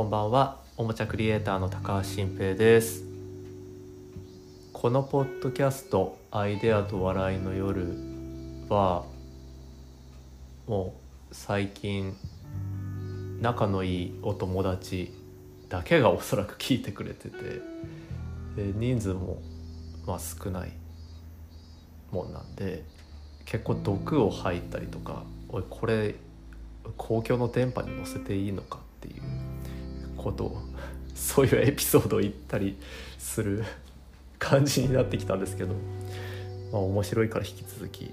[0.00, 3.04] こんばんはおもちゃクリエイターの高橋新平です
[4.72, 7.98] このポッドキャスト「アイデアと笑いの夜
[8.70, 9.04] は」
[10.66, 10.94] も
[11.30, 12.16] う最近
[13.42, 15.12] 仲のいいお友達
[15.68, 17.60] だけがおそらく聞いてくれてて
[18.56, 19.42] 人数も
[20.06, 20.72] まあ少ない
[22.10, 22.86] もんなんで
[23.44, 26.14] 結構毒を吐いたりとか「おいこれ
[26.96, 29.49] 公共の電波に載せていいのか?」っていう
[30.20, 30.58] ことを
[31.14, 32.76] そういうエピソードを言ったり
[33.18, 33.64] する
[34.38, 35.74] 感じになってきたんですけど、
[36.72, 38.10] まあ、面白いから引き続き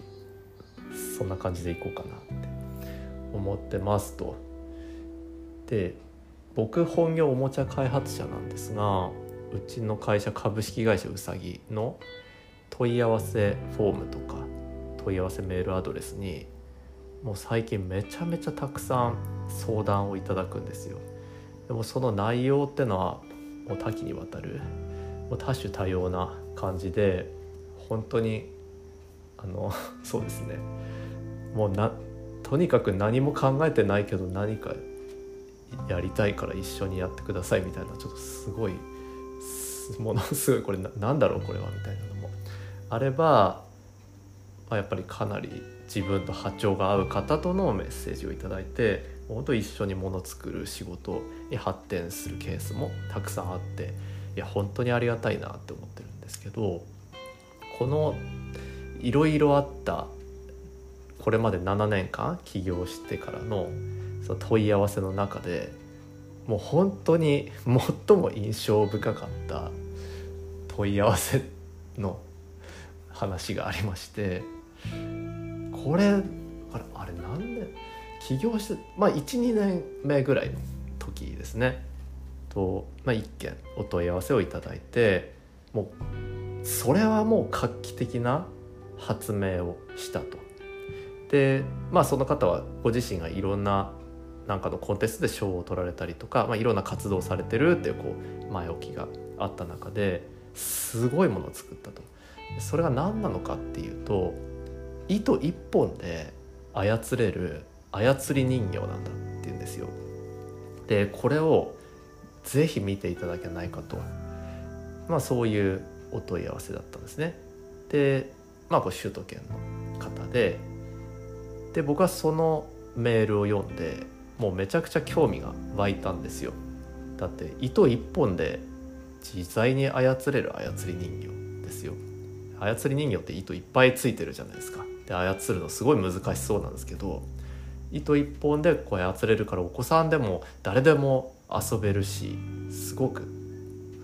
[1.17, 2.47] そんな感じでいこうかなって
[3.33, 4.35] 思ってますと。
[5.67, 5.95] で
[6.55, 11.97] 僕本業おもちゃ開発者なんですがうちの会社株式会社うさぎの
[12.69, 14.35] 問い合わせフォームとか
[15.03, 16.47] 問い合わせメールアドレスに
[17.23, 19.17] もう最近めちゃめちゃたくさん
[19.49, 20.97] 相談をいただくんですよ。
[21.67, 23.21] でもその内容ってのは
[23.67, 24.61] もう多岐にわたる
[25.29, 27.31] もう多種多様な感じで
[27.89, 28.49] 本当に
[29.37, 29.71] あの
[30.03, 30.57] そうですね。
[31.53, 31.91] もうな
[32.43, 34.73] とにかく何も考えてないけど何か
[35.89, 38.73] やりたいから一緒にやってくださいみたいなちょっとすごい
[39.99, 42.29] ものすごいこれなんだろうこれはみたいなのも。
[42.89, 43.63] あれば、
[44.69, 45.61] まあ、やっぱりかなり
[45.93, 53.93] 自分と波長が合う方とのメッセージを頂いて本当一緒にもの作る仕事に発展するケースもたくさんあって
[54.35, 56.83] いや本当にありがたいなって思ってるんですけど
[57.77, 58.15] この
[58.99, 60.07] いろいろあった
[61.19, 63.67] これまで7年間起業してからの
[64.25, 65.71] その問い合わせの中で
[66.47, 67.51] もう本当に
[68.07, 69.71] 最も印象深かった
[70.69, 71.43] 問い合わせ
[71.97, 72.19] の
[73.09, 74.43] 話がありまして
[75.83, 77.86] これあれあれ何年？
[78.19, 80.59] 起業してまあ12年目ぐらいの
[80.99, 81.83] 時ですね
[82.49, 85.33] と、まあ、1件お問い合わせをいただいて
[85.73, 85.91] も
[86.63, 88.45] うそれはもう画期的な
[88.97, 90.37] 発明をしたと。
[91.29, 93.91] でまあその方はご自身がいろんな
[94.47, 98.15] なんかのコンテストで賞を取られたりとか、まあ、いろんな活動をされてるっていうこ
[98.49, 99.07] う前置きが
[99.37, 102.01] あった中ですごいものを作ったと。
[102.59, 104.33] それが何なのかっていうと
[105.09, 106.33] 糸一本で
[106.73, 109.87] 操れる操り人形なんだっていうんですよ。
[110.87, 111.75] でこれを
[112.43, 113.97] ぜひ見ていただけないかと、
[115.09, 115.81] まあ、そういう
[116.11, 117.37] お問い合わせだったんですね。
[117.89, 118.31] で
[118.69, 119.39] まあこれ首都圏
[119.93, 120.59] の方で
[121.73, 124.05] で僕はそのメールを読んで
[124.39, 126.53] もうめちゃくちゃ興味が湧いたんですよ。
[127.17, 128.59] だって糸一本で
[129.21, 131.19] 自在に操れる操り人
[131.61, 131.93] 形ですよ。
[132.59, 134.85] 操り人形って糸いっぱいついてるじゃないですか。
[135.05, 137.23] で操るのすごい難しそうなんですけど
[137.91, 142.37] 糸一本でこう操れるからお子さんでも誰でも遊べるし
[142.69, 143.21] すごく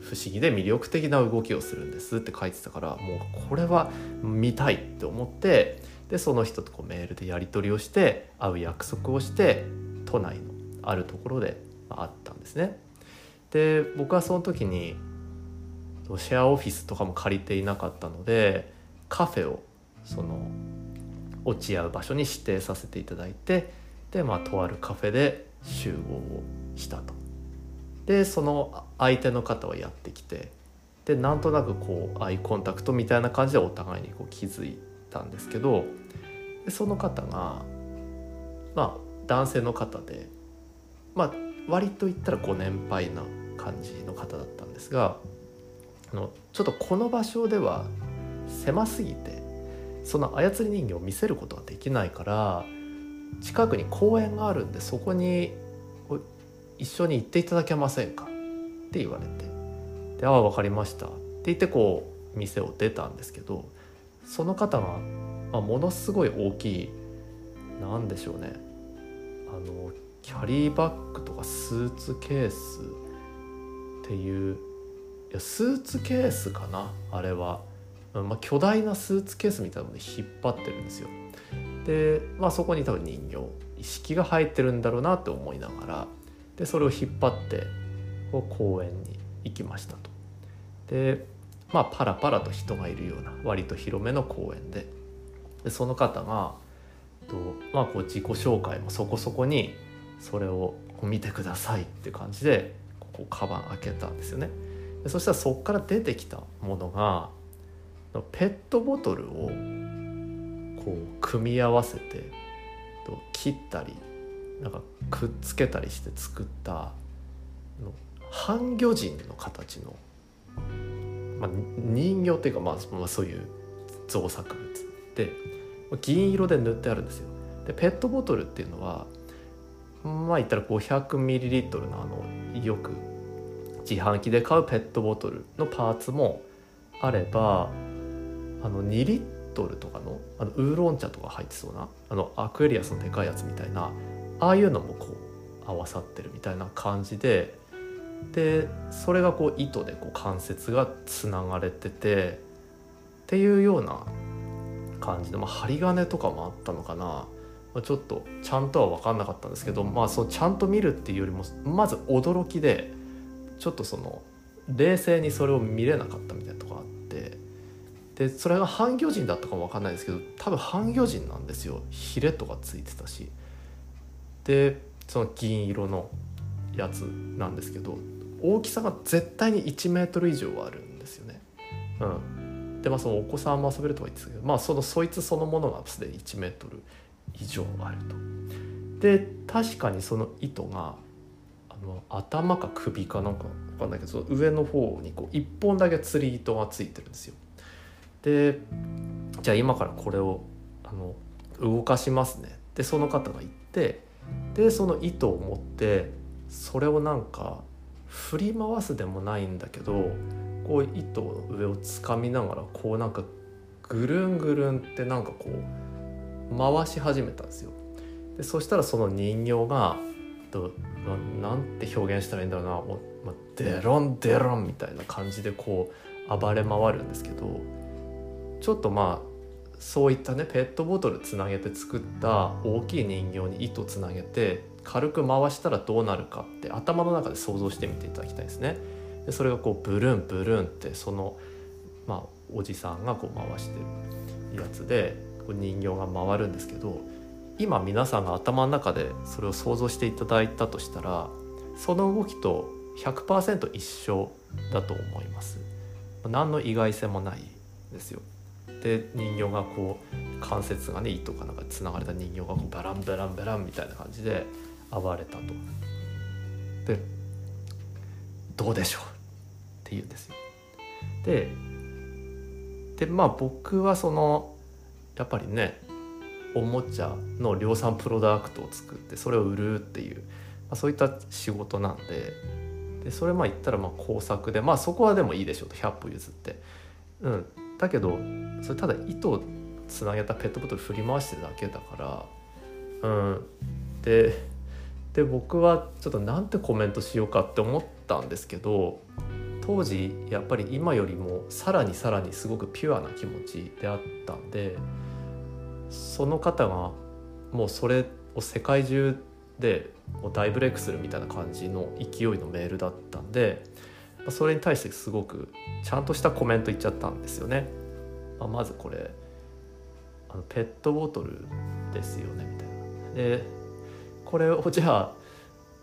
[0.02, 3.90] 不思議で魅力的な動きをするんですって書いてたからもうこれは
[4.22, 9.66] 見たいって思ってでその人とこうメールでやり取りをして会う約束をして
[10.06, 10.44] 都内の
[10.84, 12.78] あるところで会ったんですね。
[13.52, 14.96] で僕はその時に
[16.18, 18.74] シェアオフィスとかも借りていなかったので
[19.10, 19.64] カフェを
[20.04, 20.48] その
[21.46, 23.72] 落ち合う場所に指定させていただいて
[24.12, 26.44] でまあとあるカフェで集合を
[26.76, 27.14] したと。
[28.06, 30.52] でその相手の方はやってきて
[31.06, 34.78] でなんとなくこうアイコンタクトみたいな感じでお互いにこう気づい
[35.10, 35.86] たんですけど
[36.66, 37.62] でその方が
[38.76, 40.28] まあ男性の方で
[41.16, 41.34] まあ
[41.68, 43.24] 割と言ったらご年配な
[43.58, 45.18] 感じの方だったんですが
[46.12, 47.86] あのちょっとこの場所では
[48.48, 49.43] 狭すぎて
[50.04, 52.66] その操り人形を見せることができないから
[53.42, 55.54] 近くに公園があるんでそこに
[56.78, 58.26] 一緒に行っていただけませんか？
[58.26, 58.28] っ
[58.92, 59.46] て言われて
[60.20, 61.16] 「でああ分かりました」って
[61.46, 63.66] 言ってこう店を出たんですけど
[64.26, 65.00] その方が、
[65.52, 66.90] まあ、ものすごい大きい
[67.82, 68.54] 何でしょうね。
[69.50, 69.92] あの
[70.22, 72.82] キャリーバッグとかスーツケース
[74.04, 77.62] っていういやスーツケースかなあれは。
[78.14, 81.10] まあ、巨大なスーツケースみたいなので引っ張ってるんですよ。
[81.86, 83.38] で、まあ、そこに多分人形
[83.80, 86.08] 意識が入ってるんだろうなって思いながら
[86.58, 87.64] でそれを引っ張って
[88.32, 90.10] こう公園に行きましたと。
[90.90, 91.26] で
[91.72, 94.86] まあパラパラと人がいるような割と広めの公園で
[95.64, 96.54] でその方が
[97.28, 97.36] と、
[97.74, 99.74] まあ、こう自己紹介もそこそこに
[100.20, 104.50] それを見てくださいって感じでここカバン開けたんですよね。
[105.04, 107.30] でそしたらそこから出てきたものが
[108.22, 109.50] ペットボトルを
[110.84, 112.30] こう組み合わせて
[113.32, 113.94] 切ったり
[114.62, 116.92] なんかくっつけたりして作った
[118.32, 119.96] 半魚人の形の、
[121.40, 123.48] まあ、人形っていうか、まあ、まあそういう
[124.08, 124.68] 造作物
[125.16, 125.32] で
[126.02, 127.28] 銀色で塗ってあるんですよ。
[127.68, 129.06] でペットボトルっていうのは
[130.04, 132.92] まあ言ったら 500ml のあのよく
[133.88, 136.42] 自販機で買うペットボトルのパーツも
[137.02, 137.70] あれば
[138.64, 139.22] あの2リッ
[139.54, 143.92] トルとかのあのウーロン茶とか入ってそうなあのアクエリアスのでかいやつみたいな
[144.40, 145.08] ああいうのもこ
[145.68, 147.54] う合わさってるみたいな感じで
[148.32, 152.40] でそれがこう糸でこう関節がつながれてて
[153.24, 154.06] っていうような
[155.00, 157.28] 感じで、まあ、針金とかもあったのかな、ま
[157.76, 162.94] あ、ちょっとちゃんとは分かんなかったんですけど、まあ、そのちゃんと見るっていうよりもまず驚きで
[163.60, 164.22] ちょっとその
[164.70, 166.73] 冷静にそれを見れなかったみたいなとこ
[168.16, 173.30] でそれが半魚人だったかも分かんないですけど多分半魚人なんですよヒレとかついてたし
[174.44, 176.10] でその銀色の
[176.76, 177.98] やつなんですけど
[178.42, 181.40] 大きさが絶対に1メートル以上はあるんですよね。
[182.02, 186.82] うん、でまあそのお子さんも遊べるとは言ってたけどまあそのそいつそのものがすでに1メートル
[187.40, 188.16] 以上あると。
[189.00, 190.96] で確かにその糸が
[191.70, 197.36] あの頭か首かなんか分かんないけどその上の方にこう1本だけ釣り糸がついてるんですよ。
[198.24, 198.60] で
[199.42, 200.42] じゃあ今からこれを
[200.84, 201.16] あの
[201.60, 204.02] 動かしますねでその方が言って
[204.56, 206.12] でその糸を持って
[206.50, 207.62] それをなんか
[208.08, 210.12] 振り回すでもないんだけど
[210.68, 213.24] こう糸の上をつかみながらこうなんか
[213.90, 217.72] ぐるんぐるんってなんかこう回し始めたんですよ。
[218.38, 219.98] でそしたらその人形が
[220.54, 220.72] と
[221.42, 225.92] ななんて表現したらいいんだろうなもう、ま、デロンデロンみたいな感じでこ
[226.30, 227.60] う暴れ回るんですけど
[228.64, 229.34] ちょっとまあ
[229.78, 238.78] そういったねペットボトルつなげて作った大きい人形に糸つなげて軽く回したらどうなるかって頭の中で想像してみていただきたいですね。
[239.26, 241.38] でそれがこうブルンブルンってその、
[242.08, 243.80] まあ、おじさんがこう回して
[244.54, 247.02] るやつでこう人形が回るんですけど
[247.60, 251.28] 今皆さんが頭の中でそれを想像していただいたとしたら
[251.76, 252.70] その動きと
[253.04, 254.32] 100%一緒
[254.72, 255.60] だと思います。
[256.30, 257.42] 何の意外性もない
[257.92, 258.22] ですよ。
[258.84, 264.46] で人形がこう関節がね糸かなんかつながれた人形がこうバランバランバランみたいな感じで
[264.92, 265.44] 暴れたと。
[266.86, 267.00] で
[268.58, 269.04] どうでしょう？
[269.04, 269.06] っ
[269.86, 270.36] て言うんですよ。
[271.24, 271.50] で
[272.98, 274.54] でまあ僕はその
[275.16, 275.80] やっぱりね
[276.54, 280.24] おもちゃの量産プロダクトを作ってそれを売るっていう、ま
[280.72, 282.34] あ、そういった仕事なんで
[283.06, 286.62] でそれまあ言ったらまあ工作でまあそこはでもいいでしょうと100歩譲って。
[287.22, 287.46] うん、
[287.80, 288.18] だけど
[288.64, 289.44] それただ糸を
[289.88, 292.26] つなげたペットボトル振り回してるだけだか
[293.04, 293.46] らうん
[294.02, 294.34] で
[295.14, 299.02] で僕はちょっとなんてコメントしようかって思ったんですけど
[299.62, 304.78] 当時やっぱり今よりもさらにさらにすごくピュアな気持ちであったんで
[305.90, 306.92] その方が
[307.52, 309.22] もうそれを世界中
[309.60, 309.92] で
[310.34, 313.64] 大ブレイクするみたいな感じの勢いのメールだったんで
[314.30, 315.50] それに対してすごく
[315.84, 317.83] ちゃんとしたコメント言っちゃったんですよね。
[318.40, 319.12] まあ、まずこれ
[320.30, 321.46] あのペットボトル
[321.94, 322.74] ですよねみたいな。
[323.14, 323.44] で
[324.26, 325.12] これをじゃあ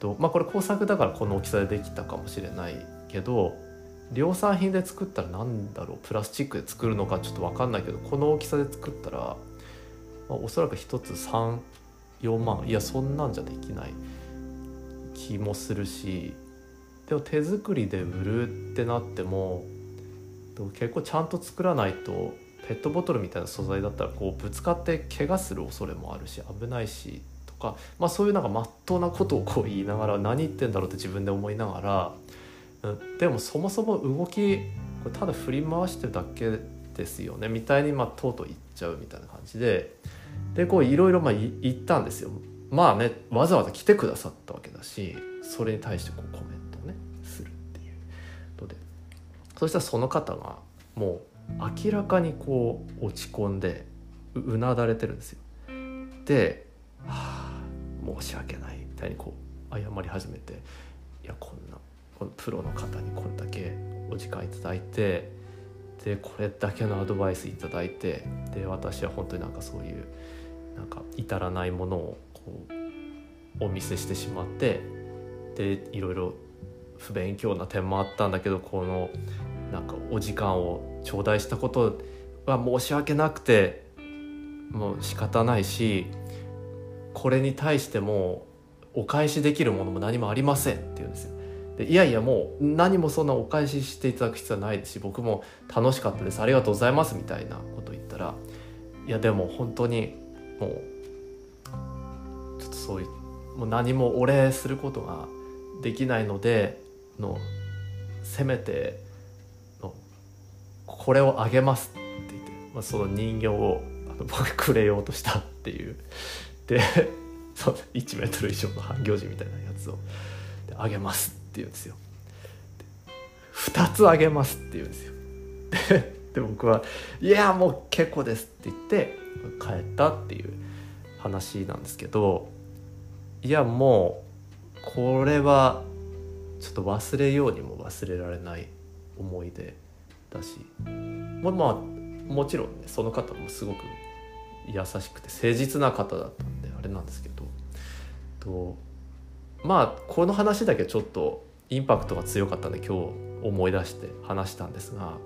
[0.01, 2.75] と、まあ、これ工作だからこの大きさでできたかもしれない
[3.09, 3.55] けど
[4.13, 9.37] 量産品で作ったら何だろうプラスチックで作るのかちょっと分かんないけどこの大きさで作ったら、ま
[10.31, 11.11] あ、おそらく1つ
[12.25, 13.95] 34万いやそんなんじゃできない
[15.15, 16.35] 気もするし
[17.07, 19.65] でも手作りで売るってなっても
[20.75, 22.35] 結構ちゃんと作らないと
[22.71, 34.59] ペットボトルみたいな素材だったらこうぶつかって怪我する恐れもあるし危ないしとか、まあ、そういうなんかまっとうなことをこう言いながら何言ってんだろうって自分で思いながら、うん、でもそもそも動き
[35.03, 36.61] これただ振り回してるだけ
[36.95, 39.97] ですよねみたいにまあとうとう言っちゃうみたいな感じで
[40.55, 42.31] でこういろいろま言ったんですよ。
[42.71, 48.77] まあねわざわざ来てくださったわけだしそれに対してこうコメントをねするっていうので
[49.59, 50.59] そしたらその方が
[50.95, 53.87] もう明らかにこう落ち込んで
[54.35, 55.39] うなだれてるんですよ。
[56.25, 56.67] で
[57.07, 57.63] 「はあ
[58.21, 59.35] 申し訳ない」みたいにこ
[59.71, 60.55] う謝り始めて
[61.25, 61.79] 「いやこんな
[62.19, 63.73] このプロの方にこれだけ
[64.11, 65.31] お時間いただいて
[66.05, 70.05] でこれだけのアドバイスいただいてで私は本当になんかそういう
[70.77, 72.41] なんか至らないものをこ
[73.61, 74.81] うお見せしてしまって
[75.57, 76.35] でいろいろ
[76.99, 79.11] 不勉強な点もあったんだけどこの
[79.73, 81.99] なんかお時間を頂戴したこと
[82.47, 83.85] は申し訳なくて
[84.71, 86.07] もう仕方ないし
[87.15, 88.47] これに対しても
[88.95, 91.41] お返しできるものも何もありませんって言うんですよ。
[91.77, 95.43] でいやいやもう何もそんなお返ししていただく必要はないですし僕も
[95.75, 98.35] 楽しかったですありがとうございますみたいなこと言ったら
[99.07, 100.15] いやでも本当に
[100.59, 100.83] もう
[102.61, 103.09] ちょっとそういう
[103.57, 105.27] もう何もお礼することが
[105.83, 106.83] できないので
[107.19, 107.39] の
[108.23, 108.99] せめて
[110.99, 112.01] これをあげますって
[112.33, 115.97] 言って、まあ、その人形をあの僕くれようとしたっていう。
[116.67, 116.81] で
[117.55, 119.99] そ1メートル以上の半行事みたいなやつを
[120.79, 121.95] あげますって言うんですよ。
[123.55, 125.13] 2つあげますって言うんですよ。
[126.35, 126.83] で僕は
[127.21, 129.19] 「いやもう結構です」って言って
[129.61, 130.53] 帰ったっていう
[131.19, 132.49] 話なんですけど
[133.43, 134.23] いやも
[134.77, 135.83] うこれは
[136.61, 138.69] ちょっと忘れようにも忘れられない
[139.19, 139.75] 思い出
[140.31, 140.59] だし。
[141.43, 141.75] まあまあ
[142.33, 143.79] もちろんねその方もすごく
[144.67, 147.45] 優しくて誠実な方だったんであれなんですけど。
[148.41, 148.77] と
[149.63, 153.11] まあこの話だけちょっとインパクトが強かったんで今日
[153.43, 155.19] 思い出して話したんですが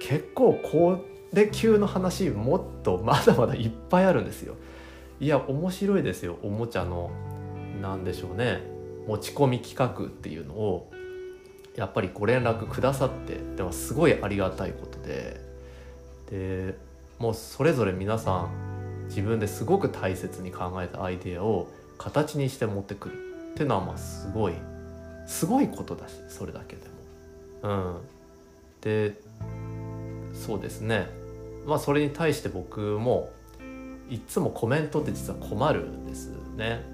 [0.00, 1.00] 結構こ
[1.32, 4.54] れ級の話もっとまだまだいっぱいあるんですよ。
[5.18, 7.10] いや面白いですよおもちゃの
[7.80, 8.60] 何でしょうね
[9.08, 10.90] 持ち込み企画っていうのを。
[11.76, 15.40] やっぱりご連絡くださってでもすごいありがたいことで
[16.30, 16.74] で
[17.18, 21.68] もうそれぞれ皆さん自分ですごく大切に考えたアイデアを
[21.98, 23.14] 形にして持ってくる
[23.52, 24.54] っていうのはまあすごい
[25.26, 26.94] すごいことだしそれだけでも。
[27.62, 27.96] うん、
[28.80, 29.14] で
[30.34, 31.08] そうですね
[31.66, 33.30] まあそれに対して僕も
[34.08, 36.84] いつもコメントって実は困るんですね。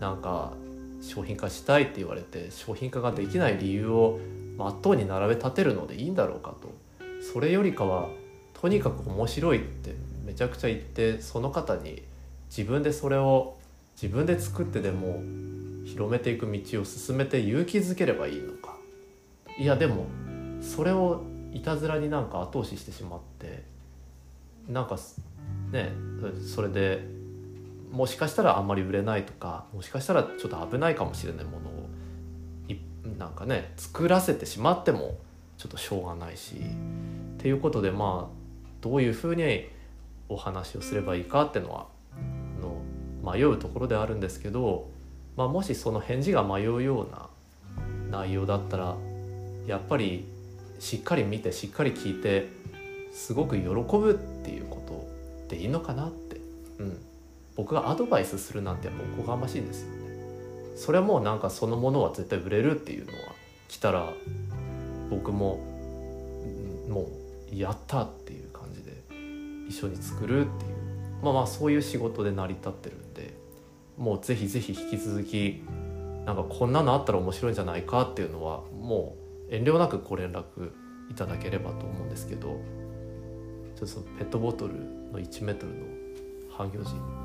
[0.00, 0.52] なんか
[1.02, 4.20] 商品化したいって言われて商品化ができない理由を
[4.56, 6.72] まっとうに並べ立てるのでいいんだろうかと。
[7.22, 8.08] それよりかは
[8.54, 9.94] とにかく面白いって
[10.24, 12.02] めちゃくちゃ言ってその方に
[12.48, 13.56] 自分でそれを
[14.00, 15.20] 自分で作ってでも
[15.84, 18.76] 広めていく道を進めて勇気づければいいのか。
[19.58, 20.06] いやでも
[20.60, 23.64] それをいたずらになんか後押ししてしまって
[24.68, 24.98] なんか
[25.72, 25.92] ね
[26.54, 27.06] それで
[27.92, 31.88] もしかしたらあんまり売れないとかもしかしたらちょっと危ないかもしれないものを
[33.18, 35.18] なんかね作らせてしまっても
[35.58, 38.42] ちょっとしょうがないしっていうことでまあ
[38.80, 39.68] どういうふうに
[40.28, 41.86] お話をすればいいかっていうのは
[42.60, 44.88] の迷うところであるんですけど、
[45.36, 47.28] まあ、もしその返事が迷うような
[48.10, 48.96] 内容だったら
[49.66, 50.26] やっぱり
[50.80, 52.48] しっかり見てしっかり聞いて
[53.12, 56.40] すごく喜ぶっていうことでいいのかなって、
[56.78, 56.98] うん、
[57.56, 60.02] 僕がアドバイスするなんてやっぱおこがましいですよね。
[60.76, 63.18] それはもうなんかそのものは絶対売れるっていうのは
[63.68, 64.12] 来たら
[65.10, 65.58] 僕も
[66.88, 67.08] も
[67.52, 68.92] うやったっていう感じで
[69.68, 70.72] 一緒に作るっていう
[71.22, 73.34] まあまあそういう仕事で成り立ってるんで
[73.96, 75.62] もうぜひぜひ引き続き
[76.26, 79.16] なんかこんなのあったら面白いんじゃないかっていうのはも
[79.50, 80.72] う遠慮なくご連絡
[81.10, 84.74] いただければと思うんですけどちょっとそのペットボトル
[85.12, 85.86] の1メートルの
[86.50, 87.21] 半行事あの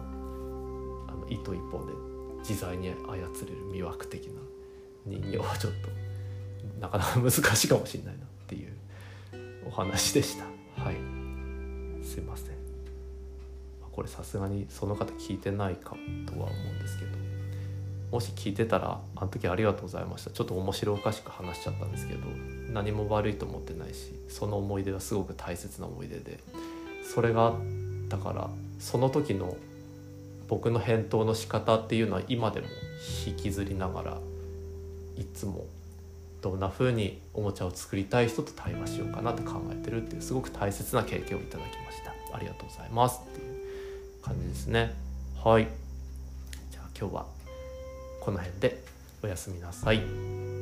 [1.29, 1.93] 糸一本で
[2.39, 3.27] 自在に操れる
[3.71, 4.41] 魅惑的な
[5.05, 5.89] 人形はちょっと
[6.79, 8.73] なかなか難しいかもしれないなっていう
[9.65, 10.45] お話でした。
[10.81, 10.95] はい。
[12.05, 12.57] すいません。
[13.91, 15.95] これさすがにその方聞いてないか
[16.27, 17.11] とは思うんですけど
[18.11, 20.29] もし聞いてたらあの時ありがとうございました。
[20.29, 22.19] ちょっと面白おかしく話しちゃったんですけど
[22.71, 26.39] 何も悪いと思ってないしその思い出はすごく大切な思い出で
[27.03, 27.53] それがあっ
[28.07, 29.57] たからその時の
[30.47, 32.67] 僕の返答の仕方っていうのは今でも
[33.25, 34.17] 引きずりながら
[35.17, 35.65] いつも
[36.41, 42.13] どんな風におもちゃを作りたい人と対話しようかなって考えてるっていうすごく大切な経験をいただきました。
[42.35, 44.93] ありがとうございますっていう感じですね。
[45.43, 45.67] はい。
[46.71, 47.25] じゃあ今日は
[48.21, 48.83] この辺で
[49.23, 50.56] おやすみなさい。